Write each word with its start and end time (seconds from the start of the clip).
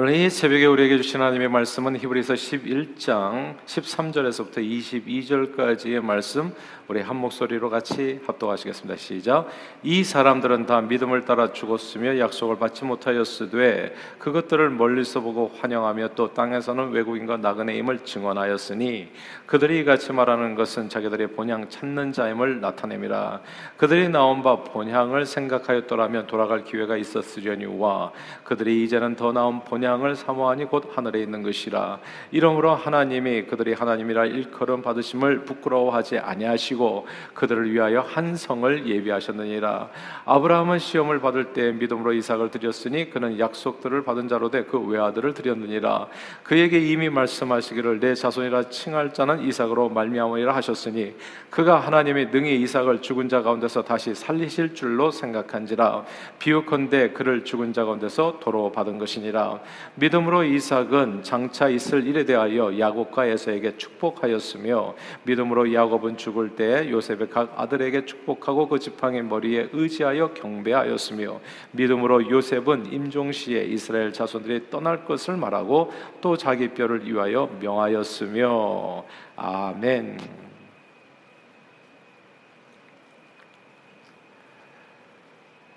오늘 0.00 0.14
이 0.14 0.30
새벽에 0.30 0.64
우리에게 0.64 0.98
주신 0.98 1.20
하나님의 1.20 1.48
말씀은 1.48 1.96
히브리서 1.96 2.34
11장 2.34 3.56
13절에서부터 3.66 4.58
22절까지의 4.58 6.00
말씀 6.00 6.54
우리 6.86 7.00
한 7.00 7.16
목소리로 7.16 7.68
같이 7.68 8.20
합독하시겠습니다. 8.24 8.96
시작. 8.96 9.48
이 9.82 10.04
사람들은 10.04 10.66
다 10.66 10.80
믿음을 10.80 11.24
따라 11.24 11.52
죽었으며 11.52 12.18
약속을 12.18 12.60
받지 12.60 12.84
못하였으되 12.84 13.92
그것들을 14.20 14.70
멀리서 14.70 15.20
보고 15.20 15.50
환영하며 15.58 16.10
또 16.14 16.32
땅에서는 16.32 16.92
외국인과 16.92 17.38
나그네임을 17.38 18.04
증언하였으니 18.04 19.08
그들이 19.46 19.84
같이 19.84 20.12
말하는 20.12 20.54
것은 20.54 20.88
자기들의 20.88 21.32
본향 21.32 21.68
찾는 21.68 22.12
자임을 22.12 22.60
나타냅니다. 22.60 23.40
그들이 23.76 24.08
나온 24.08 24.42
바 24.44 24.62
본향을 24.62 25.26
생각하였더라면 25.26 26.28
돌아갈 26.28 26.62
기회가 26.62 26.96
있었으려니와 26.96 28.12
그들이 28.44 28.84
이제는 28.84 29.16
더 29.16 29.32
나은 29.32 29.64
본향 29.64 29.87
을 29.88 30.14
사모하니 30.14 30.66
곧 30.66 30.92
하늘에 30.94 31.20
있는 31.20 31.42
것이라. 31.42 31.98
이러므로 32.30 32.74
하나님이 32.74 33.44
그들이 33.44 33.72
하나님이라 33.72 34.26
일컬음 34.26 34.82
받으심을 34.82 35.44
부끄러워하지 35.44 36.18
아니하시고 36.18 37.06
그들을 37.34 37.72
위하여 37.72 38.00
한 38.00 38.36
성을 38.36 38.86
예비하셨느니라. 38.86 39.88
아브라함은 40.26 40.78
시험을 40.78 41.20
받을 41.20 41.52
때 41.52 41.72
믿음으로 41.72 42.12
이삭을 42.12 42.50
드렸으니 42.50 43.08
그는 43.08 43.38
약속들을 43.38 44.04
받은 44.04 44.28
자로 44.28 44.50
돼그 44.50 44.78
외아들을 44.78 45.32
드렸느니라. 45.32 46.08
그에게 46.42 46.78
이미 46.78 47.08
말씀하시기를 47.08 48.00
내 48.00 48.14
자손이라 48.14 48.68
칭할 48.68 49.14
자는 49.14 49.40
이삭으로 49.40 49.88
말미암으리라 49.88 50.54
하셨으니 50.54 51.14
그가 51.50 51.80
하나님이 51.80 52.26
능히 52.26 52.60
이삭을 52.62 53.00
죽은 53.00 53.28
자 53.28 53.42
가운데서 53.42 53.84
다시 53.84 54.14
살리실 54.14 54.74
줄로 54.74 55.10
생각한지라 55.10 56.04
비유컨대 56.38 57.12
그를 57.12 57.44
죽은 57.44 57.72
자 57.72 57.84
가운데서 57.84 58.38
도로 58.40 58.70
받은 58.70 58.98
것이니라. 58.98 59.60
믿음으로 59.96 60.44
이삭은 60.44 61.22
장차 61.22 61.68
있을 61.68 62.06
일에 62.06 62.24
대하여 62.24 62.78
야곱과 62.78 63.26
에서에게 63.26 63.76
축복하였으며 63.76 64.94
믿음으로 65.24 65.72
야곱은 65.72 66.16
죽을 66.16 66.56
때 66.56 66.90
요셉의 66.90 67.30
각 67.30 67.52
아들에게 67.56 68.04
축복하고 68.04 68.68
그 68.68 68.78
지팡이 68.78 69.22
머리에 69.22 69.68
의지하여 69.72 70.34
경배하였으며 70.34 71.40
믿음으로 71.72 72.30
요셉은 72.30 72.92
임종 72.92 73.32
시에 73.32 73.64
이스라엘 73.64 74.12
자손들이 74.12 74.70
떠날 74.70 75.04
것을 75.04 75.36
말하고 75.36 75.92
또 76.20 76.36
자기 76.36 76.68
뼈를 76.68 77.06
위하여 77.06 77.50
명하였으며 77.60 79.04
아멘. 79.36 80.18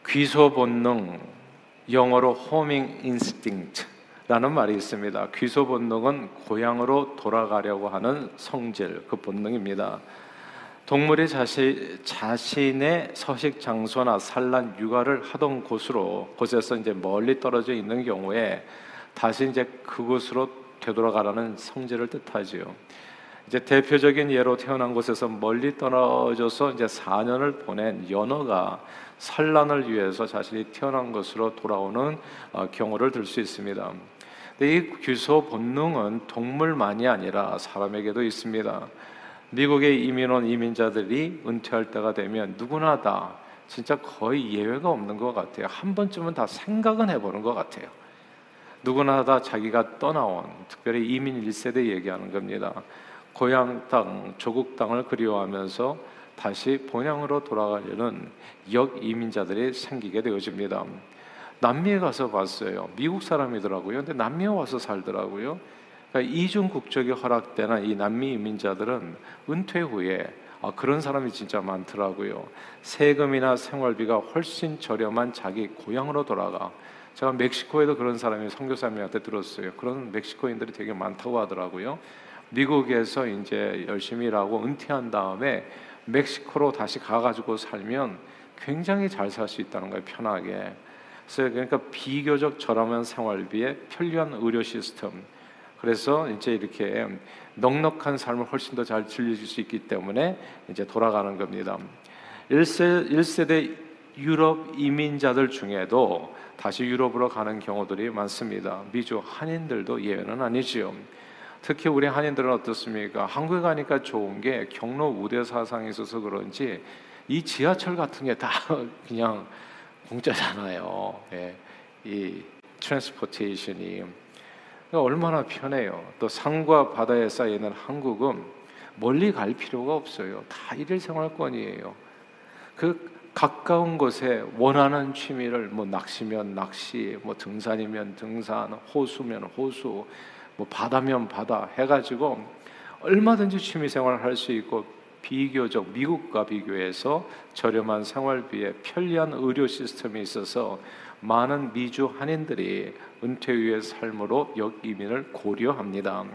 귀소 0.07 0.51
본능 0.51 1.19
영어로 1.89 2.37
homing 2.51 2.99
instinct 3.05 3.85
라는 4.31 4.53
말이 4.53 4.75
있습니다. 4.75 5.27
귀소 5.35 5.67
본능은 5.67 6.29
고향으로 6.47 7.17
돌아가려고 7.17 7.89
하는 7.89 8.31
성질, 8.37 9.05
그 9.09 9.17
본능입니다. 9.17 9.99
동물이 10.85 11.27
자신, 11.27 11.99
자신의 12.05 13.09
서식 13.13 13.59
장소나 13.59 14.19
산란 14.19 14.77
육아를 14.79 15.21
하던 15.21 15.65
곳으로 15.65 16.33
곳에서 16.37 16.77
이제 16.77 16.93
멀리 16.93 17.41
떨어져 17.41 17.73
있는 17.73 18.05
경우에 18.05 18.65
다시 19.13 19.49
이제 19.49 19.65
그곳으로 19.83 20.49
되돌아가라는 20.79 21.57
성질을 21.57 22.07
뜻하지요. 22.07 22.73
이제 23.47 23.59
대표적인 23.59 24.31
예로 24.31 24.55
태어난 24.55 24.93
곳에서 24.93 25.27
멀리 25.27 25.77
떨어져서 25.77 26.71
이제 26.71 26.85
4년을 26.85 27.65
보낸 27.65 28.09
연어가 28.09 28.81
산란을 29.17 29.91
위해서 29.91 30.25
자신이 30.25 30.63
태어난 30.71 31.11
곳으로 31.11 31.53
돌아오는 31.57 32.17
어, 32.53 32.69
경우를 32.71 33.11
들 33.11 33.25
수 33.25 33.41
있습니다. 33.41 33.91
이 34.61 34.89
규소 35.01 35.45
본능은 35.45 36.27
동물만이 36.27 37.07
아니라 37.07 37.57
사람에게도 37.57 38.21
있습니다. 38.21 38.87
미국에 39.49 39.95
이민 39.95 40.29
온 40.29 40.45
이민자들이 40.45 41.41
은퇴할 41.47 41.89
때가 41.89 42.13
되면 42.13 42.53
누구나 42.59 43.01
다 43.01 43.33
진짜 43.67 43.95
거의 43.95 44.53
예외가 44.53 44.89
없는 44.89 45.17
것 45.17 45.33
같아요. 45.33 45.65
한 45.67 45.95
번쯤은 45.95 46.35
다 46.35 46.45
생각은 46.45 47.09
해보는 47.09 47.41
것 47.41 47.55
같아요. 47.55 47.87
누구나 48.83 49.25
다 49.25 49.41
자기가 49.41 49.97
떠나온 49.97 50.45
특별히 50.67 51.07
이민 51.07 51.43
1세대 51.43 51.87
얘기하는 51.87 52.31
겁니다. 52.31 52.83
고향 53.33 53.87
땅, 53.89 54.35
조국 54.37 54.75
땅을 54.75 55.05
그리워하면서 55.05 55.97
다시 56.35 56.85
본향으로 56.89 57.43
돌아가려는 57.43 58.29
역 58.73 59.03
이민자들이 59.03 59.73
생기게 59.73 60.21
되어집니다. 60.21 60.85
남미에 61.61 61.99
가서 61.99 62.29
봤어요. 62.31 62.89
미국 62.95 63.21
사람이더라고요. 63.21 63.97
근데 63.97 64.13
남미에 64.13 64.47
와서 64.47 64.79
살더라고요. 64.79 65.59
그러니까 66.11 66.33
이중 66.35 66.69
국적이 66.69 67.11
허락되는 67.11 67.85
이 67.85 67.95
남미 67.95 68.33
이민자들은 68.33 69.15
은퇴 69.49 69.81
후에 69.81 70.25
아, 70.63 70.71
그런 70.75 71.01
사람이 71.01 71.31
진짜 71.31 71.61
많더라고요. 71.61 72.47
세금이나 72.81 73.55
생활비가 73.55 74.17
훨씬 74.17 74.79
저렴한 74.79 75.33
자기 75.33 75.67
고향으로 75.67 76.25
돌아가. 76.25 76.71
제가 77.13 77.31
멕시코에도 77.33 77.95
그런 77.95 78.17
사람이 78.17 78.49
선교사님한테 78.49 79.19
들었어요. 79.19 79.73
그런 79.73 80.11
멕시코인들이 80.11 80.71
되게 80.71 80.93
많다고 80.93 81.39
하더라고요. 81.39 81.99
미국에서 82.49 83.27
이제 83.27 83.85
열심히 83.87 84.27
일하고 84.27 84.63
은퇴한 84.63 85.11
다음에 85.11 85.65
멕시코로 86.05 86.71
다시 86.71 86.99
가가지고 86.99 87.57
살면 87.57 88.17
굉장히 88.57 89.09
잘 89.09 89.29
살 89.29 89.47
수 89.47 89.61
있다는 89.61 89.89
거예요. 89.89 90.03
편하게. 90.05 90.73
그래서 91.33 91.53
그러니까 91.53 91.79
비교적 91.91 92.59
저렴한 92.59 93.05
생활비에 93.05 93.75
편리한 93.89 94.33
의료 94.33 94.61
시스템. 94.61 95.11
그래서 95.79 96.29
이제 96.29 96.53
이렇게 96.53 97.07
넉넉한 97.55 98.17
삶을 98.17 98.51
훨씬 98.51 98.75
더 98.75 98.83
잘 98.83 99.07
즐길 99.07 99.37
수 99.47 99.61
있기 99.61 99.79
때문에 99.87 100.37
이제 100.69 100.85
돌아가는 100.85 101.37
겁니다. 101.37 101.77
1세, 102.49 103.09
1세대 103.11 103.73
유럽 104.17 104.73
이민자들 104.77 105.49
중에도 105.49 106.35
다시 106.57 106.83
유럽으로 106.83 107.29
가는 107.29 107.59
경우들이 107.59 108.09
많습니다. 108.09 108.83
미주 108.91 109.23
한인들도 109.25 110.01
예외는 110.03 110.41
아니지요. 110.41 110.93
특히 111.61 111.87
우리 111.87 112.07
한인들은 112.07 112.51
어떻습니까? 112.51 113.25
한국에 113.25 113.61
가니까 113.61 114.03
좋은 114.03 114.41
게 114.41 114.67
경로 114.69 115.07
우대 115.07 115.41
사상이 115.45 115.91
있어서 115.91 116.19
그런지 116.19 116.83
이 117.29 117.41
지하철 117.41 117.95
같은 117.95 118.25
게 118.25 118.35
다 118.35 118.49
그냥 119.07 119.47
공짜잖아요. 120.11 121.19
예, 121.31 121.55
이 122.03 122.43
transportation이 122.81 124.03
그러니까 124.89 125.01
얼마나 125.01 125.43
편해요. 125.43 126.03
또 126.19 126.27
산과 126.27 126.91
바다에 126.91 127.29
싸이는 127.29 127.71
한국은 127.71 128.43
멀리 128.97 129.31
갈 129.31 129.53
필요가 129.53 129.95
없어요. 129.95 130.43
다 130.49 130.75
일일 130.75 130.99
생활권이에요. 130.99 131.95
그 132.75 133.09
가까운 133.33 133.97
곳에 133.97 134.43
원하는 134.57 135.13
취미를 135.13 135.69
뭐 135.69 135.85
낚시면 135.85 136.55
낚시, 136.55 137.17
뭐 137.23 137.33
등산이면 137.37 138.17
등산, 138.17 138.73
호수면 138.93 139.45
호수, 139.55 140.05
뭐 140.57 140.67
바다면 140.69 141.29
바다 141.29 141.69
해가지고 141.77 142.45
얼마든지 142.99 143.57
취미 143.59 143.87
생활을 143.87 144.21
할 144.21 144.35
수 144.35 144.51
있고 144.51 144.85
비교적 145.21 145.89
미국과 145.91 146.45
비교해서 146.45 147.27
저렴한 147.53 148.03
생활비에 148.03 148.73
편리한 148.83 149.33
의료 149.33 149.67
시스템이 149.67 150.21
있어서 150.21 150.79
많은 151.21 151.73
미주 151.73 152.13
한인들이 152.17 152.93
은퇴 153.23 153.53
후의 153.53 153.81
삶으로 153.81 154.53
역이민을 154.57 155.31
고려합니다. 155.31 156.25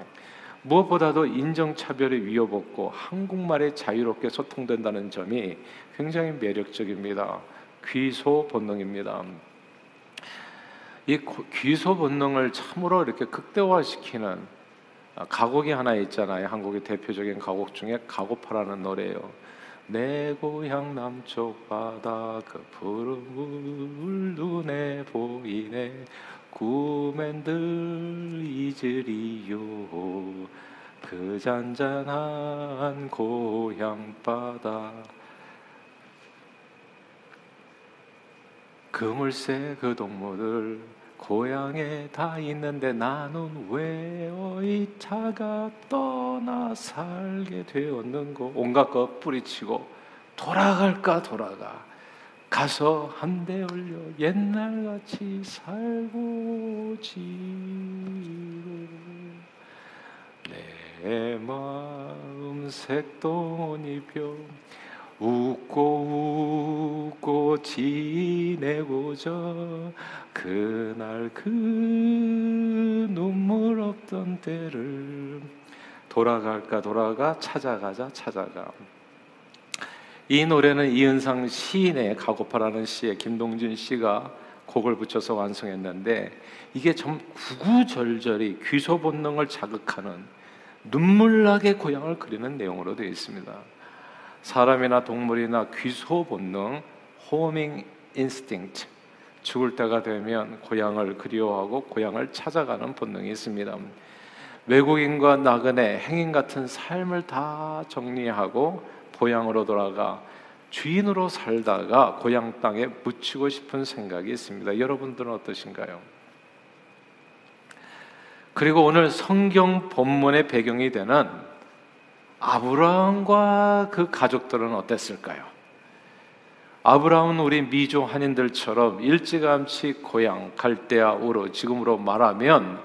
무엇보다도 0.63 1.27
인정차별이 1.27 2.25
위협없고 2.27 2.91
한국말에 2.91 3.75
자유롭게 3.75 4.29
소통된다는 4.31 5.11
점이 5.11 5.57
굉장히 5.97 6.33
매력적입니다. 6.33 7.41
귀소 7.87 8.49
본능입니다. 8.51 9.25
이 11.07 11.21
귀소 11.53 11.97
본능을 11.97 12.53
참으로 12.53 13.05
이렇게 13.05 13.25
극대화시키는 13.27 14.56
가곡이 15.29 15.71
하나 15.71 15.95
있잖아요. 15.95 16.47
한국의 16.47 16.85
대표적인 16.85 17.39
가곡 17.39 17.75
중에 17.75 17.99
가고파라는 18.07 18.83
노래예요. 18.83 19.47
내 19.89 20.35
고향 20.41 20.95
남쪽 20.97 21.69
바다 21.69 22.41
그 22.45 22.65
푸른 22.73 23.23
물 23.35 24.35
눈에 24.35 25.05
보이네 25.05 26.05
구맨들 26.51 28.43
잊으리요 28.45 29.59
그 31.03 31.39
잔잔한 31.39 33.09
고향 33.09 34.13
바다 34.25 34.93
그물새 38.91 39.77
그 39.81 39.95
동무들 39.95 40.81
고향에 41.19 42.09
다 42.13 42.39
있는데 42.39 42.93
나는 42.93 43.69
왜 43.71 44.31
어이 44.31 44.89
차가 44.99 45.71
떠나 45.89 46.75
살게 46.75 47.65
되었는고 47.67 48.53
온갖 48.55 48.91
것 48.91 49.21
뿌리치고 49.21 49.87
돌아갈까 50.37 51.23
돌아가. 51.23 51.85
가서 52.49 53.13
한대 53.17 53.65
올려 53.65 53.97
옛날같이 54.19 55.43
살고 55.43 56.97
지고. 57.01 57.27
내 61.03 61.37
마음 61.37 62.69
색동이 62.71 64.01
변 64.03 64.37
웃고 65.19 67.13
웃고 67.17 67.63
지내고자 67.63 69.31
그날 70.33 71.31
그 71.33 71.49
눈물 73.09 73.81
없던 73.81 74.41
때를 74.43 75.41
돌아갈까 76.09 76.83
돌아가 76.83 77.39
찾아가자 77.39 78.11
찾아가 78.13 78.71
이 80.29 80.45
노래는 80.45 80.91
이은상 80.91 81.49
시인의 81.49 82.17
가고파라는 82.17 82.85
시에 82.85 83.15
김동준 83.15 83.77
씨가 83.77 84.33
곡을 84.67 84.97
붙여서 84.97 85.35
완성했는데 85.35 86.31
이게 86.75 86.95
좀 86.95 87.19
구구절절히 87.35 88.59
귀소 88.69 88.99
본능을 88.99 89.49
자극하는 89.49 90.25
눈물나게 90.91 91.75
고향을 91.75 92.19
그리는 92.19 92.59
내용으로 92.59 92.97
되어 92.97 93.07
있습니다. 93.07 93.76
사람이나 94.47 95.03
동물이나 95.03 95.67
귀소 95.75 96.23
본능, 96.23 96.81
호밍 97.29 97.85
인스팅트 98.15 98.87
죽을 99.43 99.75
때가 99.75 100.05
되면 100.05 100.61
고향을 100.61 101.19
그리워하고 101.19 101.81
고향을 101.83 102.31
찾아가는 102.31 102.95
본능이 102.95 103.29
있습니다. 103.33 103.77
외국인과 104.69 105.39
나그네, 105.39 105.99
행인 105.99 106.31
같은 106.31 106.69
삶을 106.69 107.27
다 107.27 107.83
정리하고 107.89 108.85
고향으로 109.19 109.65
돌아가 109.65 110.23
주인으로 110.71 111.29
살다가 111.29 112.15
고향 112.21 112.61
땅에 112.61 112.87
묻히고 113.03 113.49
싶은 113.49 113.85
생각이 113.85 114.31
있습니다. 114.31 114.79
여러분들은 114.79 115.33
어떠신가요? 115.33 115.99
그리고 118.55 118.85
오늘 118.85 119.11
성경 119.11 119.89
본문의 119.89 120.47
배경이 120.47 120.93
되는 120.93 121.46
아브라함과 122.47 123.89
그 123.91 124.09
가족들은 124.09 124.73
어땠을까요? 124.73 125.45
아브라함은 126.85 127.41
우리 127.41 127.63
미조 127.63 128.05
한인들처럼 128.05 129.01
일찌감치 129.01 129.95
고향 129.95 130.53
갈대아 130.57 131.15
우르 131.15 131.51
지금으로 131.51 131.99
말하면 131.99 132.81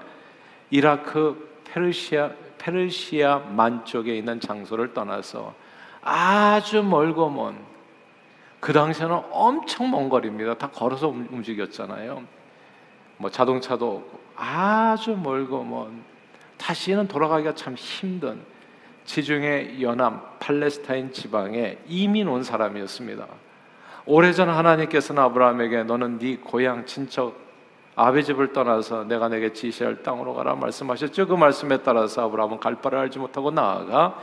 이라크 0.70 1.60
페르시아 1.62 2.30
페르시아 2.58 3.38
만 3.38 3.84
쪽에 3.84 4.16
있는 4.16 4.40
장소를 4.40 4.94
떠나서 4.94 5.54
아주 6.00 6.82
멀고 6.82 7.30
먼, 7.30 7.56
그 8.58 8.72
당시에는 8.72 9.22
엄청 9.30 9.92
먼 9.92 10.08
거리입니다. 10.08 10.58
다 10.58 10.68
걸어서 10.70 11.06
움직였잖아요. 11.06 12.24
뭐 13.16 13.30
자동차도 13.30 13.96
없고, 13.96 14.20
아주 14.34 15.16
멀고 15.16 15.62
먼, 15.62 16.02
다시는 16.58 17.06
돌아가기가 17.06 17.54
참 17.54 17.76
힘든 17.76 18.51
지중해 19.04 19.80
연암 19.80 20.20
팔레스타인 20.38 21.12
지방에 21.12 21.78
이민 21.86 22.28
온 22.28 22.42
사람이었습니다. 22.42 23.26
오래전 24.06 24.48
하나님께서는 24.48 25.22
아브라함에게 25.22 25.84
너는 25.84 26.18
네 26.18 26.36
고향 26.36 26.86
친척 26.86 27.40
아베 27.94 28.22
집을 28.22 28.52
떠나서 28.52 29.04
내가 29.04 29.28
내게 29.28 29.52
지시할 29.52 30.02
땅으로 30.02 30.34
가라 30.34 30.54
말씀하셨죠. 30.54 31.26
그 31.26 31.34
말씀에 31.34 31.78
따라서 31.78 32.24
아브라함은 32.24 32.58
갈 32.58 32.76
바를 32.76 32.98
알지 32.98 33.18
못하고 33.18 33.50
나아가 33.50 34.18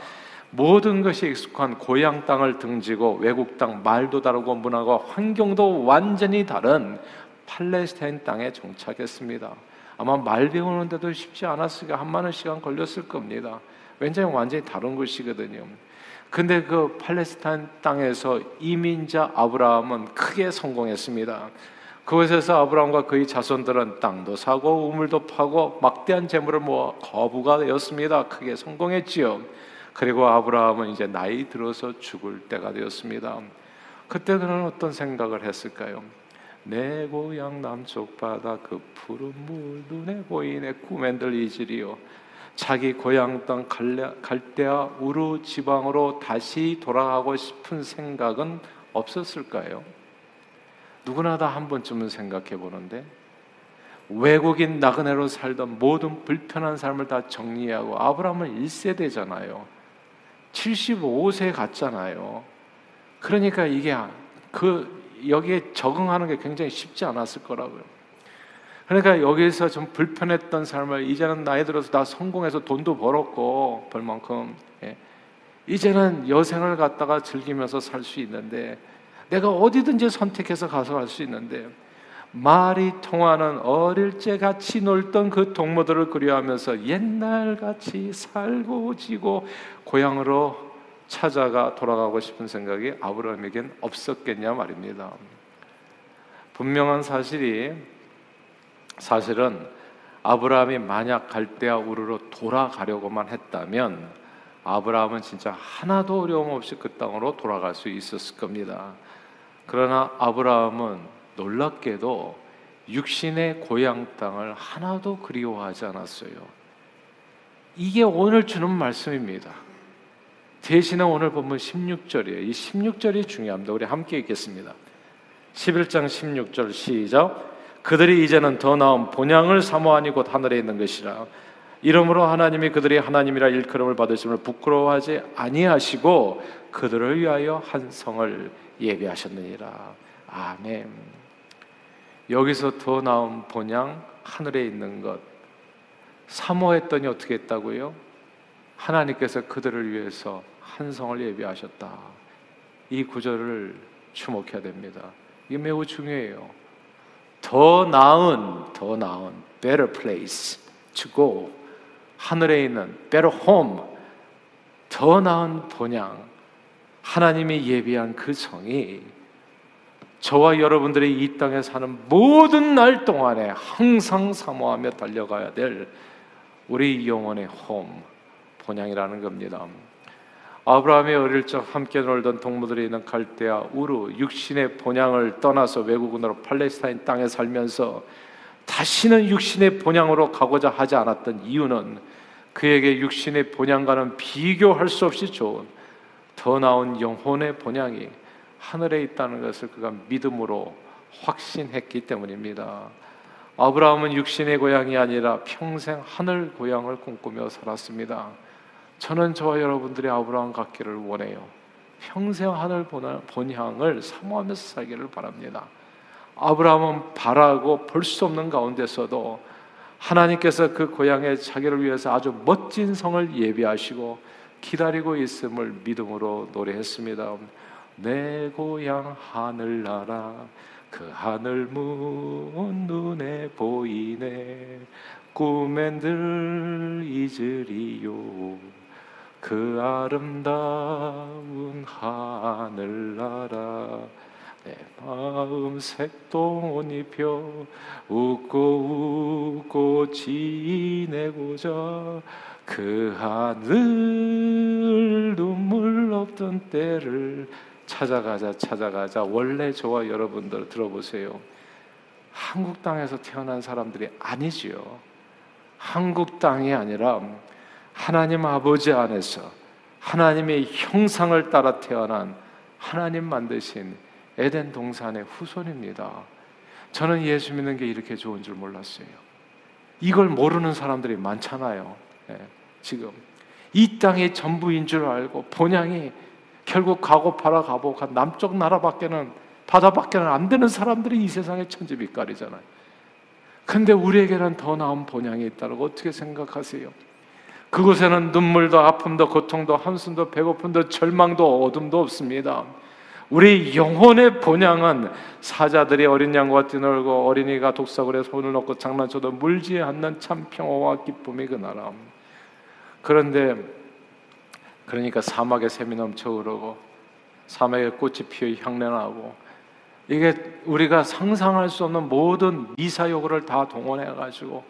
모든 0.50 1.02
것이 1.02 1.28
익숙한 1.28 1.78
고향 1.78 2.26
땅을 2.26 2.58
등지고 2.58 3.18
외국 3.20 3.56
땅 3.56 3.82
말도 3.82 4.20
다르고 4.20 4.56
문화가 4.56 4.98
환경도 4.98 5.84
완전히 5.84 6.44
다른 6.44 6.98
팔레스타인 7.46 8.22
땅에 8.24 8.52
정착했습니다. 8.52 9.50
아마 9.98 10.16
말 10.16 10.48
배우는데도 10.48 11.12
쉽지 11.12 11.46
않았으니까 11.46 12.00
한 12.00 12.10
많은 12.10 12.32
시간 12.32 12.60
걸렸을 12.60 13.06
겁니다. 13.06 13.60
왜냐하면 14.00 14.34
완전히 14.34 14.64
다른 14.64 14.96
곳이거든요. 14.96 15.66
근데 16.30 16.62
그 16.62 16.96
팔레스타인 16.98 17.68
땅에서 17.82 18.40
이민자 18.58 19.32
아브라함은 19.34 20.14
크게 20.14 20.50
성공했습니다. 20.50 21.50
그곳에서 22.04 22.62
아브라함과 22.62 23.06
그의 23.06 23.26
자손들은 23.26 24.00
땅도 24.00 24.36
사고 24.36 24.88
우물도 24.88 25.26
파고 25.26 25.78
막대한 25.82 26.26
재물을 26.26 26.60
모아 26.60 26.94
거부가 26.94 27.58
되었습니다. 27.58 28.28
크게 28.28 28.56
성공했지요. 28.56 29.42
그리고 29.92 30.26
아브라함은 30.26 30.88
이제 30.90 31.06
나이 31.06 31.48
들어서 31.48 31.98
죽을 31.98 32.40
때가 32.48 32.72
되었습니다. 32.72 33.40
그때 34.08 34.38
그는 34.38 34.64
어떤 34.64 34.92
생각을 34.92 35.44
했을까요? 35.44 36.02
내 36.62 37.06
고향 37.06 37.60
남쪽 37.62 38.16
바다 38.16 38.58
그 38.62 38.80
푸른 38.94 39.32
물 39.46 39.82
눈에 39.88 40.22
보이네 40.24 40.72
꿈엔들 40.72 41.34
이지리요 41.34 41.96
자기 42.60 42.92
고향 42.92 43.46
땅 43.46 43.66
갈대아 44.20 44.90
우르 45.00 45.40
지방으로 45.42 46.20
다시 46.22 46.78
돌아가고 46.78 47.34
싶은 47.34 47.82
생각은 47.82 48.60
없었을까요? 48.92 49.82
누구나 51.06 51.38
다 51.38 51.48
한 51.48 51.68
번쯤은 51.68 52.10
생각해 52.10 52.58
보는데 52.58 53.02
외국인 54.10 54.78
나그네로 54.78 55.28
살던 55.28 55.78
모든 55.78 56.22
불편한 56.26 56.76
삶을 56.76 57.08
다 57.08 57.26
정리하고 57.28 57.96
아브라함은 57.98 58.62
1세대잖아요. 58.62 59.64
75세 60.52 61.54
갔잖아요. 61.54 62.44
그러니까 63.20 63.64
이게 63.64 63.96
그 64.52 65.02
여기에 65.26 65.72
적응하는 65.72 66.26
게 66.28 66.36
굉장히 66.36 66.70
쉽지 66.70 67.06
않았을 67.06 67.42
거라고요. 67.42 67.99
그러니까 68.90 69.20
여기서 69.20 69.68
좀 69.68 69.86
불편했던 69.92 70.64
삶을 70.64 71.08
이제는 71.08 71.44
나이 71.44 71.64
들어서 71.64 71.92
다 71.92 72.04
성공해서 72.04 72.64
돈도 72.64 72.96
벌었고 72.96 73.86
벌 73.88 74.02
만큼 74.02 74.56
예. 74.82 74.96
이제는 75.68 76.28
여생을 76.28 76.76
갖다가 76.76 77.20
즐기면서 77.20 77.78
살 77.78 78.02
수 78.02 78.18
있는데 78.18 78.76
내가 79.28 79.48
어디든지 79.48 80.10
선택해서 80.10 80.66
가서 80.66 80.94
갈 80.94 81.06
수 81.06 81.22
있는데 81.22 81.68
말이 82.32 82.92
통하는 83.00 83.60
어릴 83.60 84.18
적 84.18 84.36
같이 84.40 84.80
놀던 84.80 85.30
그 85.30 85.52
동무들을 85.52 86.10
그리워하면서 86.10 86.86
옛날 86.86 87.56
같이 87.56 88.12
살고 88.12 88.96
지고 88.96 89.46
고향으로 89.84 90.72
찾아가 91.06 91.76
돌아가고 91.76 92.18
싶은 92.18 92.48
생각이 92.48 92.94
아브라함에겐 93.00 93.70
없었겠냐 93.82 94.52
말입니다. 94.52 95.12
분명한 96.54 97.04
사실이 97.04 97.99
사실은 99.00 99.66
아브라함이 100.22 100.78
만약 100.78 101.28
갈대아 101.28 101.78
우르로 101.78 102.30
돌아가려고만 102.30 103.28
했다면 103.28 104.20
아브라함은 104.62 105.22
진짜 105.22 105.52
하나도 105.58 106.20
어려움 106.20 106.50
없이 106.50 106.76
그 106.76 106.90
땅으로 106.90 107.36
돌아갈 107.36 107.74
수 107.74 107.88
있었을 107.88 108.36
겁니다. 108.36 108.92
그러나 109.66 110.12
아브라함은 110.18 111.00
놀랍게도 111.36 112.38
육신의 112.88 113.60
고향 113.60 114.06
땅을 114.18 114.54
하나도 114.54 115.18
그리워하지 115.18 115.86
않았어요. 115.86 116.30
이게 117.76 118.02
오늘 118.02 118.46
주는 118.46 118.68
말씀입니다. 118.68 119.50
대신에 120.60 121.02
오늘 121.02 121.30
본문 121.30 121.56
16절이에요. 121.56 122.42
이 122.42 122.50
16절이 122.50 123.26
중요합니다. 123.26 123.72
우리 123.72 123.84
함께 123.86 124.18
읽겠습니다. 124.18 124.74
11장 125.54 126.06
16절 126.06 126.72
시작. 126.72 127.49
그들이 127.82 128.24
이제는 128.24 128.58
더 128.58 128.76
나은 128.76 129.10
본향을 129.10 129.62
사모하니 129.62 130.10
곧 130.10 130.32
하늘에 130.32 130.58
있는 130.58 130.78
것이라. 130.78 131.26
이러므로 131.82 132.24
하나님이 132.24 132.70
그들이 132.70 132.98
하나님이라 132.98 133.48
일컬음을 133.48 133.96
받으심을 133.96 134.38
부끄러워하지 134.38 135.22
아니하시고 135.34 136.42
그들을 136.70 137.18
위하여 137.18 137.62
한 137.64 137.90
성을 137.90 138.50
예비하셨느니라. 138.80 139.94
아멘. 140.28 140.88
여기서 142.28 142.78
더 142.78 143.00
나은 143.00 143.48
본향 143.48 144.04
하늘에 144.22 144.64
있는 144.64 145.00
것 145.00 145.18
사모했더니 146.28 147.06
어떻게 147.06 147.34
했다고요? 147.34 147.92
하나님께서 148.76 149.46
그들을 149.46 149.90
위해서 149.90 150.42
한 150.60 150.92
성을 150.92 151.20
예비하셨다. 151.20 151.90
이 152.90 153.04
구절을 153.04 153.74
주목해야 154.12 154.60
됩니다. 154.62 155.00
이게 155.48 155.58
매우 155.58 155.84
중요해요. 155.84 156.59
더 157.50 157.84
나은, 157.84 158.72
더 158.74 158.96
나은, 158.96 159.32
better 159.60 159.90
place 159.90 160.60
to 160.94 161.10
go. 161.10 161.50
하늘에 162.16 162.62
있는 162.62 162.96
better 163.10 163.28
home, 163.28 163.80
더 164.88 165.20
나은 165.20 165.68
본향. 165.68 166.16
하나님이 167.02 167.66
예비한 167.66 168.14
그 168.14 168.32
성이 168.32 169.02
저와 170.20 170.60
여러분들이 170.60 171.24
이 171.24 171.38
땅에 171.38 171.60
사는 171.60 171.98
모든 172.08 172.76
날 172.76 173.04
동안에 173.04 173.52
항상 173.56 174.32
사모하며 174.32 174.90
달려가야 174.90 175.52
될 175.52 175.88
우리 176.68 177.08
영혼의 177.08 177.46
홈, 177.46 178.00
본향이라는 178.58 179.22
겁니다. 179.22 179.66
아브라함이 180.64 181.14
어릴 181.14 181.46
적 181.46 181.74
함께 181.74 182.00
놀던 182.00 182.40
동무들이 182.40 182.84
있는 182.84 183.04
갈대아 183.04 183.68
우르 183.72 184.12
육신의 184.18 184.76
본향을 184.76 185.40
떠나서 185.40 185.80
외국인으로 185.80 186.36
팔레스타인 186.42 187.04
땅에 187.04 187.28
살면서 187.28 188.02
다시는 188.66 189.28
육신의 189.28 189.78
본향으로 189.78 190.30
가고자 190.30 190.68
하지 190.68 190.96
않았던 190.96 191.44
이유는 191.44 191.98
그에게 192.52 192.98
육신의 192.98 193.52
본향과는 193.52 194.16
비교할 194.16 194.88
수 194.88 195.06
없이 195.06 195.26
좋은 195.32 195.66
더 196.36 196.58
나은 196.58 197.00
영혼의 197.00 197.56
본향이 197.56 198.08
하늘에 198.58 199.02
있다는 199.02 199.40
것을 199.40 199.68
그가 199.68 199.92
믿음으로 200.08 200.74
확신했기 201.22 202.02
때문입니다. 202.02 202.88
아브라함은 203.56 204.12
육신의 204.12 204.58
고향이 204.58 204.96
아니라 204.96 205.40
평생 205.44 206.02
하늘 206.06 206.52
고향을 206.52 206.96
꿈꾸며 206.96 207.48
살았습니다. 207.48 208.28
저는 209.00 209.34
저와 209.34 209.60
여러분들이 209.60 210.08
아브라함 210.08 210.52
같기를 210.52 210.94
원해요. 210.94 211.42
평생 212.00 212.54
하늘 212.54 212.84
본향을 212.84 214.02
사모하면서 214.02 214.74
살기를 214.74 215.10
바랍니다. 215.10 215.64
아브라함은 216.36 217.14
바라고 217.14 217.86
볼 217.86 218.04
수 218.04 218.26
없는 218.26 218.50
가운데서도 218.50 219.40
하나님께서 219.98 220.72
그 220.74 220.90
고향에 220.90 221.34
자기를 221.36 221.82
위해서 221.82 222.14
아주 222.14 222.34
멋진 222.44 222.94
성을 222.94 223.34
예비하시고 223.34 224.18
기다리고 224.60 225.16
있음을 225.16 225.80
믿음으로 225.82 226.50
노래했습니다. 226.52 227.36
내 227.96 228.50
고향 228.54 229.16
하늘나라 229.18 230.34
그 230.90 231.10
하늘 231.14 231.66
문 231.66 232.86
눈에 232.86 233.48
보이네 233.56 234.80
꿈엔 235.32 236.00
늘 236.00 237.02
잊으리요 237.06 238.79
그 239.40 239.78
아름다운 239.80 240.52
하늘나라 241.86 243.50
내 244.64 244.76
마음 245.00 245.80
색동 245.80 246.90
입혀 246.90 247.66
웃고 248.08 249.62
웃고 249.64 250.10
지내고자 250.12 251.70
그 252.66 253.16
하늘 253.18 253.74
눈물 255.34 256.12
없던 256.12 256.68
때를 256.70 257.48
찾아가자 257.86 258.52
찾아가자. 258.52 259.24
원래 259.24 259.72
저와 259.72 260.06
여러분들 260.06 260.68
들어보세요. 260.68 261.40
한국 262.30 262.80
땅에서 262.82 263.20
태어난 263.20 263.60
사람들이 263.60 264.08
아니지요. 264.20 265.00
한국 265.78 266.38
땅이 266.38 266.72
아니라 266.72 267.20
하나님 268.00 268.46
아버지 268.46 268.94
안에서 268.94 269.42
하나님의 270.00 270.66
형상을 270.70 271.50
따라 271.50 271.80
태어난 271.80 272.34
하나님 272.78 273.24
만드신 273.24 273.94
에덴 274.38 274.72
동산의 274.72 275.24
후손입니다. 275.24 276.10
저는 276.92 277.22
예수 277.24 277.52
믿는 277.52 277.76
게 277.76 277.86
이렇게 277.86 278.16
좋은 278.16 278.42
줄 278.42 278.54
몰랐어요. 278.54 279.06
이걸 280.00 280.30
모르는 280.30 280.72
사람들이 280.72 281.18
많잖아요. 281.18 281.94
네, 282.28 282.38
지금 282.80 283.10
이 283.74 283.98
땅이 283.98 284.32
전부인 284.32 284.86
줄 284.86 285.04
알고 285.04 285.44
본향이 285.50 286.10
결국 286.64 287.02
가고 287.02 287.36
팔아 287.36 287.64
가고 287.64 287.94
남쪽 288.14 288.56
나라밖에는 288.56 289.30
바다밖에는 289.66 290.26
안 290.26 290.48
되는 290.48 290.68
사람들이 290.68 291.22
이 291.22 291.28
세상의 291.28 291.68
천지빛깔이잖아요. 291.68 292.62
근데 293.66 293.92
우리에게는 293.92 294.56
더 294.56 294.74
나은 294.74 295.04
본향이 295.04 295.44
있다고 295.44 295.84
어떻게 295.84 296.10
생각하세요? 296.10 297.09
그곳에는 297.70 298.32
눈물도 298.32 298.80
아픔도 298.80 299.28
고통도 299.28 299.76
한숨도 299.76 300.30
배고픔도 300.30 300.88
절망도 300.88 301.64
어둠도 301.64 302.00
없습니다. 302.00 302.64
우리 303.30 303.76
영혼의 303.76 304.40
본향은 304.40 305.10
사자들이 305.40 306.04
어린 306.06 306.34
양과 306.34 306.66
뛰놀고 306.66 307.28
어린이가 307.28 307.74
독사굴에 307.74 308.24
손을 308.24 308.52
넣고 308.52 308.74
장난쳐도 308.74 309.30
물지 309.32 309.80
않는 309.80 310.18
참 310.18 310.46
평화와 310.50 311.04
기쁨이 311.04 311.46
그 311.46 311.54
나라. 311.54 311.92
그런데 313.02 313.54
그러니까 314.86 315.20
사막에 315.20 315.68
샘이 315.68 315.94
넘쳐 315.94 316.30
흐르고 316.30 316.76
사막에 317.46 317.90
꽃이 317.90 318.14
피어 318.28 318.52
향내나고 318.60 319.32
이게 320.08 320.34
우리가 320.64 321.04
상상할 321.04 321.68
수 321.68 321.84
없는 321.84 322.08
모든 322.08 322.66
미사여구를 322.76 323.46
다 323.46 323.68
동원해 323.68 324.06
가지고 324.06 324.64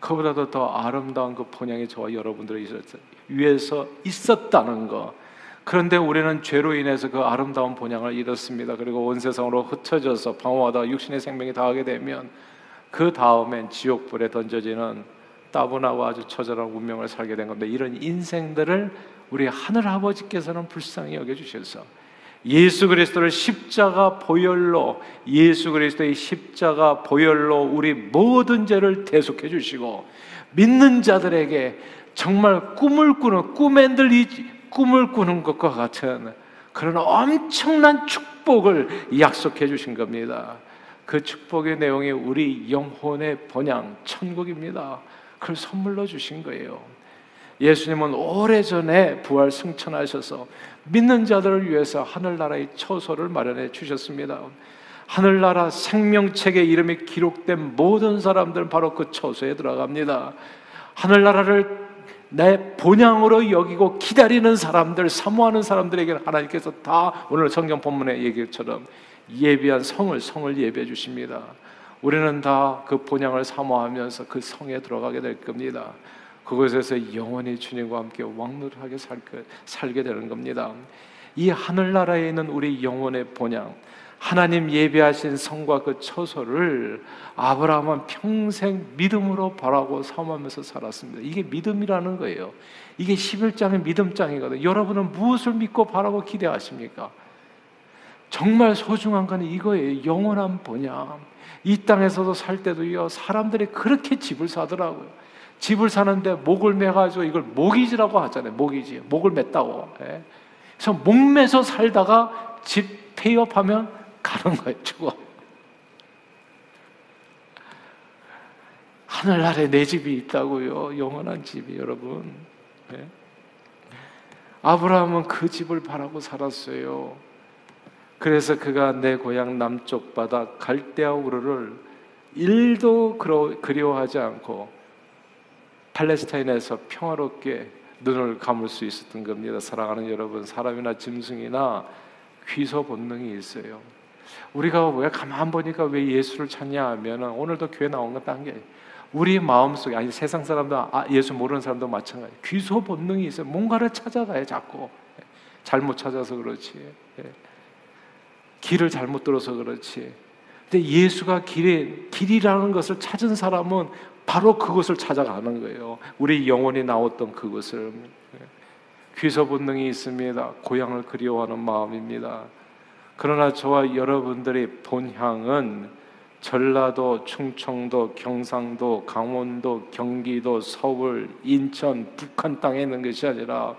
그보다도 0.00 0.50
더 0.50 0.66
아름다운 0.68 1.34
그 1.34 1.44
본향이 1.44 1.86
저와 1.86 2.12
여러분들의 2.12 2.66
위에서 3.28 3.86
있었다는 4.04 4.88
거 4.88 5.14
그런데 5.64 5.96
우리는 5.96 6.42
죄로 6.42 6.74
인해서 6.74 7.10
그 7.10 7.20
아름다운 7.20 7.74
본향을 7.74 8.14
잃었습니다. 8.14 8.76
그리고 8.76 9.06
온 9.06 9.20
세상으로 9.20 9.62
흩어져서 9.64 10.36
방황하다 10.36 10.88
육신의 10.88 11.20
생명이 11.20 11.52
다하게 11.52 11.84
되면 11.84 12.28
그 12.90 13.12
다음엔 13.12 13.70
지옥불에 13.70 14.30
던져지는 14.30 15.04
따분하고 15.52 16.04
아주 16.04 16.26
처절한 16.26 16.66
운명을 16.66 17.08
살게 17.08 17.36
된 17.36 17.46
건데 17.46 17.66
이런 17.66 18.02
인생들을 18.02 18.90
우리 19.30 19.46
하늘 19.46 19.86
아버지께서는 19.86 20.68
불쌍히 20.68 21.14
여겨 21.14 21.34
주셔서 21.34 21.84
예수 22.46 22.88
그리스도를 22.88 23.30
십자가 23.30 24.18
보혈로 24.18 25.00
예수 25.26 25.72
그리스도의 25.72 26.14
십자가 26.14 27.02
보혈로 27.02 27.62
우리 27.62 27.92
모든 27.92 28.66
죄를 28.66 29.04
대속해 29.04 29.48
주시고 29.48 30.06
믿는 30.52 31.02
자들에게 31.02 31.78
정말 32.14 32.74
꿈을 32.74 33.14
꾸는 33.14 33.54
꿈엔들 33.54 34.10
꿈을 34.70 35.12
꾸는 35.12 35.42
것과 35.42 35.70
같은 35.70 36.32
그런 36.72 36.96
엄청난 36.96 38.06
축복을 38.06 38.88
약속해 39.18 39.66
주신 39.66 39.94
겁니다. 39.94 40.56
그 41.04 41.22
축복의 41.22 41.78
내용이 41.78 42.10
우리 42.12 42.66
영혼의 42.70 43.48
번양 43.48 43.96
천국입니다. 44.04 45.00
그걸 45.38 45.56
선물로 45.56 46.06
주신 46.06 46.42
거예요. 46.42 46.80
예수님은 47.60 48.14
오래전에 48.14 49.22
부활 49.22 49.50
승천하셔서 49.50 50.46
믿는 50.84 51.24
자들을 51.24 51.68
위해서 51.70 52.02
하늘나라의 52.02 52.68
처소를 52.74 53.28
마련해 53.28 53.70
주셨습니다. 53.72 54.40
하늘나라 55.06 55.70
생명책에 55.70 56.62
이름이 56.62 57.04
기록된 57.04 57.76
모든 57.76 58.20
사람들은 58.20 58.68
바로 58.68 58.94
그 58.94 59.10
처소에 59.10 59.56
들어갑니다. 59.56 60.32
하늘나라를 60.94 61.90
내 62.30 62.76
본향으로 62.76 63.50
여기고 63.50 63.98
기다리는 63.98 64.54
사람들, 64.54 65.08
사모하는 65.08 65.62
사람들에게 65.62 66.20
하나님께서 66.24 66.70
다 66.82 67.26
오늘 67.28 67.48
성경 67.48 67.80
본문의 67.80 68.24
얘기처럼 68.24 68.86
예비한 69.36 69.82
성을 69.82 70.18
성을 70.20 70.56
예비해 70.56 70.86
주십니다. 70.86 71.42
우리는 72.02 72.40
다 72.40 72.82
그 72.86 73.04
본향을 73.04 73.44
사모하면서 73.44 74.26
그 74.26 74.40
성에 74.40 74.80
들어가게 74.80 75.20
될 75.20 75.40
겁니다. 75.40 75.92
그곳에서 76.50 77.14
영원히 77.14 77.56
주님과 77.56 77.96
함께 77.96 78.24
왕노하게 78.24 78.96
살게 79.64 80.02
되는 80.02 80.28
겁니다. 80.28 80.72
이 81.36 81.48
하늘나라에 81.48 82.30
있는 82.30 82.48
우리 82.48 82.82
영혼의 82.82 83.26
본향, 83.26 83.72
하나님 84.18 84.68
예비하신 84.68 85.36
성과 85.36 85.84
그 85.84 86.00
처소를 86.00 87.04
아브라함은 87.36 88.08
평생 88.08 88.84
믿음으로 88.96 89.54
바라고 89.54 90.02
사모하면서 90.02 90.64
살았습니다. 90.64 91.20
이게 91.22 91.44
믿음이라는 91.44 92.18
거예요. 92.18 92.52
이게 92.98 93.14
11장의 93.14 93.84
믿음장이거든요. 93.84 94.64
여러분은 94.64 95.12
무엇을 95.12 95.54
믿고 95.54 95.84
바라고 95.84 96.24
기대하십니까? 96.24 97.12
정말 98.28 98.74
소중한 98.74 99.28
건 99.28 99.42
이거예요. 99.42 100.04
영원한 100.04 100.64
본향. 100.64 101.20
이 101.62 101.76
땅에서도 101.76 102.34
살 102.34 102.64
때도요, 102.64 103.08
사람들이 103.08 103.66
그렇게 103.66 104.18
집을 104.18 104.48
사더라고요. 104.48 105.29
집을 105.60 105.90
사는데 105.90 106.34
목을 106.34 106.74
매가지고 106.74 107.24
이걸 107.24 107.42
목이지라고 107.42 108.18
하잖아요. 108.20 108.52
목이지. 108.54 109.02
목을 109.08 109.32
맸다고. 109.32 109.88
예. 110.00 110.22
그래서 110.74 110.92
목 110.94 111.14
매서 111.14 111.62
살다가 111.62 112.58
집 112.64 113.14
폐업하면 113.14 113.90
가는 114.22 114.56
거예요, 114.56 114.82
죽어. 114.82 115.14
하늘 119.06 119.44
아래 119.44 119.70
내 119.70 119.84
집이 119.84 120.14
있다고요. 120.14 120.98
영원한 120.98 121.44
집이 121.44 121.76
여러분. 121.76 122.34
네? 122.90 123.06
아브라함은 124.62 125.24
그 125.24 125.48
집을 125.48 125.82
바라고 125.82 126.20
살았어요. 126.20 127.16
그래서 128.18 128.58
그가 128.58 128.92
내 128.92 129.16
고향 129.16 129.58
남쪽 129.58 130.14
바다 130.14 130.46
갈대아 130.58 131.12
우르를 131.12 131.74
일도 132.34 133.18
그리워하지 133.60 134.18
않고 134.18 134.79
팔레스타인에서 136.00 136.78
평화롭게 136.88 137.66
눈을 138.00 138.38
감을 138.38 138.68
수 138.68 138.86
있었던 138.86 139.22
겁니다. 139.22 139.60
사랑하는 139.60 140.08
여러분, 140.08 140.46
사람이나 140.46 140.96
짐승이나 140.96 141.84
귀소 142.48 142.82
본능이 142.82 143.38
있어요. 143.38 143.80
우리가 144.54 144.88
왜 144.88 145.10
가만 145.10 145.50
보니까 145.50 145.84
왜 145.84 146.06
예수를 146.06 146.48
찾냐 146.48 146.86
하면 146.90 147.22
오늘도 147.24 147.70
교회 147.72 147.88
나온 147.88 148.14
건딴 148.14 148.44
게 148.44 148.62
우리 149.12 149.38
마음 149.38 149.76
속에 149.76 149.94
아니 149.96 150.10
세상 150.10 150.42
사람도 150.42 150.76
아, 150.76 151.04
예수 151.10 151.34
모르는 151.34 151.60
사람도 151.60 151.86
마찬가지 151.86 152.32
귀소 152.44 152.80
본능이 152.82 153.26
있어요. 153.26 153.46
뭔가를 153.46 153.90
찾아가요 153.90 154.46
자꾸 154.46 154.88
잘못 155.64 155.98
찾아서 155.98 156.36
그렇지 156.36 156.92
예. 157.18 157.24
길을 158.60 158.88
잘못 158.88 159.24
들어서 159.24 159.52
그렇지. 159.52 160.14
근데 160.70 160.86
예수가 160.86 161.44
길에 161.44 162.06
길이라는 162.12 162.70
것을 162.70 163.00
찾은 163.00 163.34
사람은 163.34 163.88
바로 164.26 164.58
그것을 164.58 164.96
찾아가는 164.96 165.60
거예요. 165.60 165.98
우리 166.18 166.48
영혼이 166.48 166.84
나왔던 166.84 167.32
그것을 167.32 167.92
귀소 169.18 169.46
본능이 169.46 169.88
있습니다. 169.88 170.54
고향을 170.62 171.02
그리워하는 171.02 171.58
마음입니다. 171.58 172.44
그러나 173.16 173.52
저와 173.52 173.94
여러분들의 173.94 174.82
본향은 174.82 175.90
전라도, 176.40 177.24
충청도, 177.24 178.14
경상도, 178.14 179.04
강원도, 179.04 179.88
경기도, 179.90 180.60
서울, 180.60 181.28
인천, 181.42 182.06
북한 182.16 182.60
땅에 182.60 182.82
있는 182.82 183.02
것이 183.02 183.26
아니라 183.26 183.74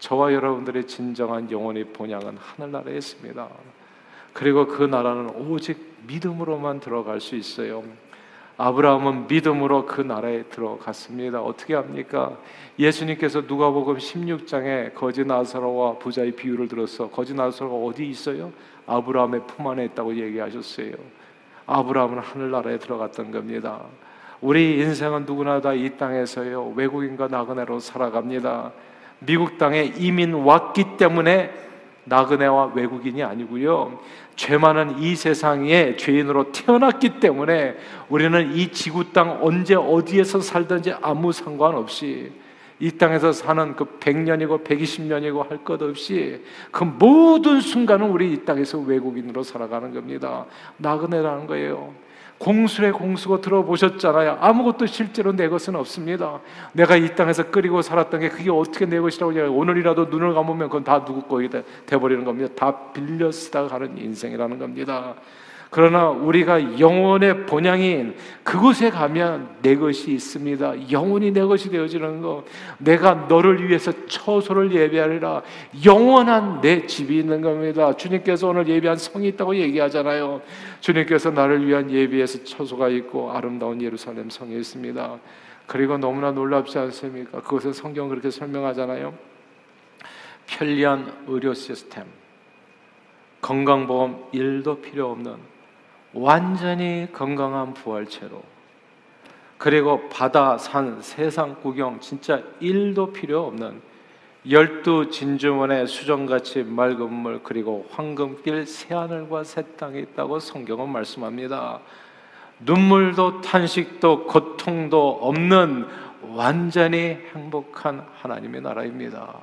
저와 0.00 0.32
여러분들의 0.32 0.88
진정한 0.88 1.48
영혼의 1.48 1.84
본향은 1.92 2.36
하늘나라에 2.38 2.96
있습니다. 2.96 3.48
그리고 4.32 4.66
그 4.66 4.82
나라는 4.82 5.30
오직 5.30 5.94
믿음으로만 6.08 6.80
들어갈 6.80 7.20
수 7.20 7.36
있어요. 7.36 7.84
아브라함은 8.56 9.26
믿음으로 9.28 9.86
그 9.86 10.02
나라에 10.02 10.44
들어갔습니다. 10.44 11.40
어떻게 11.40 11.74
합니까? 11.74 12.36
예수님께서 12.78 13.42
누가복음 13.42 13.96
16장에 13.96 14.94
거지 14.94 15.24
나사로와 15.24 15.98
부자의 15.98 16.32
비유를 16.32 16.68
들어서 16.68 17.08
거지 17.08 17.34
나사로가 17.34 17.76
어디 17.86 18.08
있어요? 18.08 18.52
아브라함의 18.86 19.46
품 19.46 19.66
안에 19.68 19.86
있다고 19.86 20.14
얘기하셨어요. 20.16 20.92
아브라함은 21.66 22.18
하늘나라에 22.18 22.78
들어갔던 22.78 23.30
겁니다. 23.30 23.80
우리 24.40 24.80
인생은 24.80 25.24
누구나 25.24 25.60
다 25.60 25.72
이 25.74 25.90
땅에서요 25.96 26.72
외국인과 26.76 27.28
나그네로 27.28 27.78
살아갑니다. 27.78 28.72
미국 29.20 29.56
땅에 29.56 29.92
이민 29.96 30.34
왔기 30.34 30.96
때문에 30.98 31.50
나그네와 32.04 32.72
외국인이 32.74 33.22
아니고요. 33.22 33.98
죄 34.34 34.56
많은 34.56 34.98
이 34.98 35.14
세상에 35.14 35.96
죄인으로 35.96 36.52
태어났기 36.52 37.20
때문에 37.20 37.76
우리는 38.08 38.52
이 38.54 38.72
지구 38.72 39.12
땅 39.12 39.38
언제 39.42 39.74
어디에서 39.74 40.40
살든지 40.40 40.94
아무 41.02 41.32
상관없이 41.32 42.32
이 42.80 42.90
땅에서 42.90 43.32
사는 43.32 43.76
그 43.76 43.84
100년이고 44.00 44.64
120년이고 44.64 45.48
할 45.48 45.58
것 45.62 45.80
없이 45.82 46.42
그 46.72 46.82
모든 46.82 47.60
순간은 47.60 48.10
우리 48.10 48.32
이 48.32 48.44
땅에서 48.44 48.78
외국인으로 48.78 49.44
살아가는 49.44 49.94
겁니다. 49.94 50.46
나그네라는 50.78 51.46
거예요. 51.46 51.94
공수의 52.38 52.92
공수고 52.92 53.40
들어보셨잖아요. 53.40 54.38
아무것도 54.40 54.86
실제로 54.86 55.32
내 55.32 55.48
것은 55.48 55.76
없습니다. 55.76 56.40
내가 56.72 56.96
이 56.96 57.14
땅에서 57.14 57.50
끓이고 57.50 57.82
살았던 57.82 58.20
게 58.20 58.28
그게 58.28 58.50
어떻게 58.50 58.84
내 58.84 58.98
것이라고 58.98 59.32
얘기해요. 59.32 59.54
오늘이라도 59.54 60.06
눈을 60.06 60.34
감으면 60.34 60.68
그건 60.68 60.84
다 60.84 61.04
누구 61.04 61.22
거이 61.22 61.48
돼버리는 61.86 62.24
겁니다. 62.24 62.52
다 62.56 62.92
빌려 62.92 63.30
쓰다 63.30 63.68
가는 63.68 63.96
인생이라는 63.96 64.58
겁니다. 64.58 65.14
그러나 65.72 66.10
우리가 66.10 66.78
영혼의 66.78 67.46
본향인 67.46 68.14
그곳에 68.42 68.90
가면 68.90 69.56
내 69.62 69.74
것이 69.74 70.12
있습니다. 70.12 70.90
영혼이 70.90 71.30
내 71.30 71.40
것이 71.40 71.70
되어지는 71.70 72.20
것. 72.20 72.44
내가 72.76 73.14
너를 73.14 73.66
위해서 73.66 73.90
처소를 74.06 74.70
예배하리라. 74.70 75.40
영원한 75.82 76.60
내 76.60 76.84
집이 76.84 77.20
있는 77.20 77.40
겁니다. 77.40 77.96
주님께서 77.96 78.48
오늘 78.48 78.68
예배한 78.68 78.98
성이 78.98 79.28
있다고 79.28 79.56
얘기하잖아요. 79.56 80.42
주님께서 80.80 81.30
나를 81.30 81.66
위한 81.66 81.90
예배에서 81.90 82.44
처소가 82.44 82.90
있고 82.90 83.32
아름다운 83.32 83.80
예루살렘 83.80 84.28
성이 84.28 84.54
있습니다. 84.58 85.18
그리고 85.66 85.96
너무나 85.96 86.32
놀랍지 86.32 86.78
않습니까? 86.80 87.40
그것을 87.40 87.72
성경 87.72 88.10
그렇게 88.10 88.30
설명하잖아요. 88.30 89.14
편리한 90.46 91.10
의료 91.28 91.54
시스템, 91.54 92.04
건강보험 93.40 94.32
1도 94.34 94.82
필요 94.82 95.10
없는 95.10 95.51
완전히 96.14 97.08
건강한 97.12 97.74
부활체로 97.74 98.42
그리고 99.58 100.08
바다, 100.08 100.58
산, 100.58 101.00
세상 101.00 101.54
구경 101.60 102.00
진짜 102.00 102.42
일도 102.60 103.12
필요 103.12 103.46
없는 103.46 103.80
열두 104.50 105.10
진주문의 105.10 105.86
수정같이 105.86 106.64
맑은 106.64 107.12
물 107.12 107.40
그리고 107.44 107.86
황금길 107.92 108.66
새하늘과 108.66 109.44
새 109.44 109.62
땅이 109.76 110.00
있다고 110.00 110.40
성경은 110.40 110.88
말씀합니다. 110.88 111.78
눈물도 112.58 113.40
탄식도 113.40 114.26
고통도 114.26 115.20
없는 115.22 115.86
완전히 116.22 117.18
행복한 117.32 118.04
하나님의 118.20 118.62
나라입니다. 118.62 119.34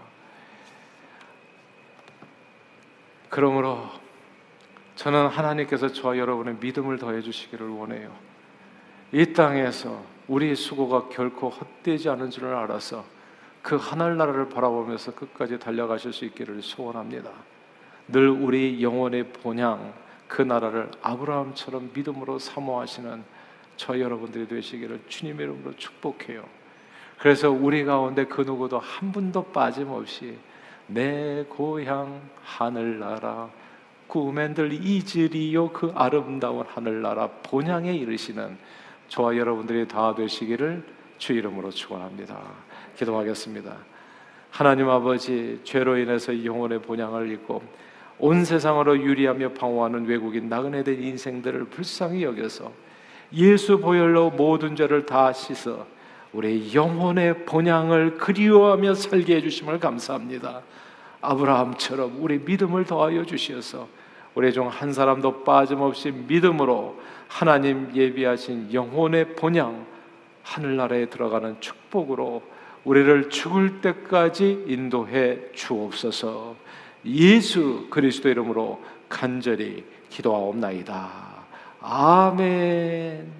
그러므로 3.30 3.90
저는 5.00 5.28
하나님께서 5.28 5.94
저와 5.94 6.18
여러분의 6.18 6.58
믿음을 6.60 6.98
더해 6.98 7.22
주시기를 7.22 7.70
원해요. 7.70 8.12
이 9.14 9.32
땅에서 9.32 10.04
우리 10.28 10.54
수고가 10.54 11.08
결코 11.08 11.48
헛되지 11.48 12.10
않은 12.10 12.30
줄을 12.30 12.54
알아서 12.54 13.06
그 13.62 13.78
하늘나라를 13.78 14.50
바라보면서 14.50 15.16
끝까지 15.16 15.58
달려가실 15.58 16.12
수 16.12 16.26
있기를 16.26 16.62
소원합니다. 16.62 17.32
늘 18.10 18.28
우리 18.28 18.84
영혼의 18.84 19.32
본향 19.32 19.94
그 20.28 20.42
나라를 20.42 20.92
아브라함처럼 21.02 21.92
믿음으로 21.94 22.38
사모하시는 22.38 23.24
저 23.78 23.98
여러분들이 23.98 24.50
되시기를 24.50 25.04
주님의 25.08 25.46
이름으로 25.46 25.78
축복해요. 25.78 26.44
그래서 27.20 27.50
우리 27.50 27.86
가운데 27.86 28.26
그 28.26 28.42
누구도 28.42 28.80
한 28.80 29.14
분도 29.14 29.44
빠짐없이 29.44 30.38
내 30.88 31.46
고향 31.48 32.20
하늘나라 32.44 33.50
구맨들 34.10 34.74
이즈리요 34.74 35.70
그 35.70 35.92
아름다운 35.96 36.66
하늘나라 36.68 37.28
본향에 37.28 37.94
이르시는 37.94 38.58
저와 39.08 39.38
여러분들이 39.38 39.88
다 39.88 40.16
되시기를 40.16 40.84
주 41.20 41.34
이름으로 41.34 41.70
축원합니다. 41.70 42.42
기도하겠습니다. 42.98 43.78
하나님 44.50 44.90
아버지 44.90 45.62
죄로 45.64 45.96
인해서 45.98 46.44
영혼의 46.44 46.82
본향을 46.82 47.30
잃고 47.30 47.62
온 48.18 48.44
세상으로 48.44 48.98
유리하며 48.98 49.54
방황하는 49.54 50.06
외국인 50.06 50.50
나그네된 50.50 51.04
인생들을 51.04 51.66
불쌍히 51.66 52.24
여겨서 52.24 52.72
예수 53.34 53.80
보혈로 53.80 54.32
모든 54.32 54.76
죄를 54.76 55.06
다 55.06 55.32
씻어 55.32 55.86
우리 56.34 56.74
영혼의 56.74 57.46
본향을 57.46 58.18
그리워하며 58.18 58.96
살게 58.96 59.36
해주심을 59.36 59.80
감사합니다. 59.80 60.64
아브라함처럼 61.22 62.18
우리 62.20 62.40
믿음을 62.40 62.86
더하여 62.86 63.24
주시어서 63.24 63.99
우리 64.36 64.54
중 64.54 64.68
한 64.68 64.94
사람도 64.94 65.44
빠짐없이 65.44 66.12
믿음으로 66.12 67.00
하나님 67.28 67.92
예비하신 67.94 68.74
영혼의 68.74 69.36
본향 69.36 69.86
하늘나라에 70.44 71.08
들어가는 71.08 71.58
축복으로 71.60 72.42
우리를 72.84 73.30
죽을 73.30 73.82
때까지 73.82 74.66
인도해 74.68 75.52
주옵소서. 75.54 76.56
예수 77.06 77.88
그리스도 77.90 78.30
이름으로 78.30 78.82
간절히 79.08 79.84
기도하옵나이다. 80.10 81.10
아멘. 81.82 83.39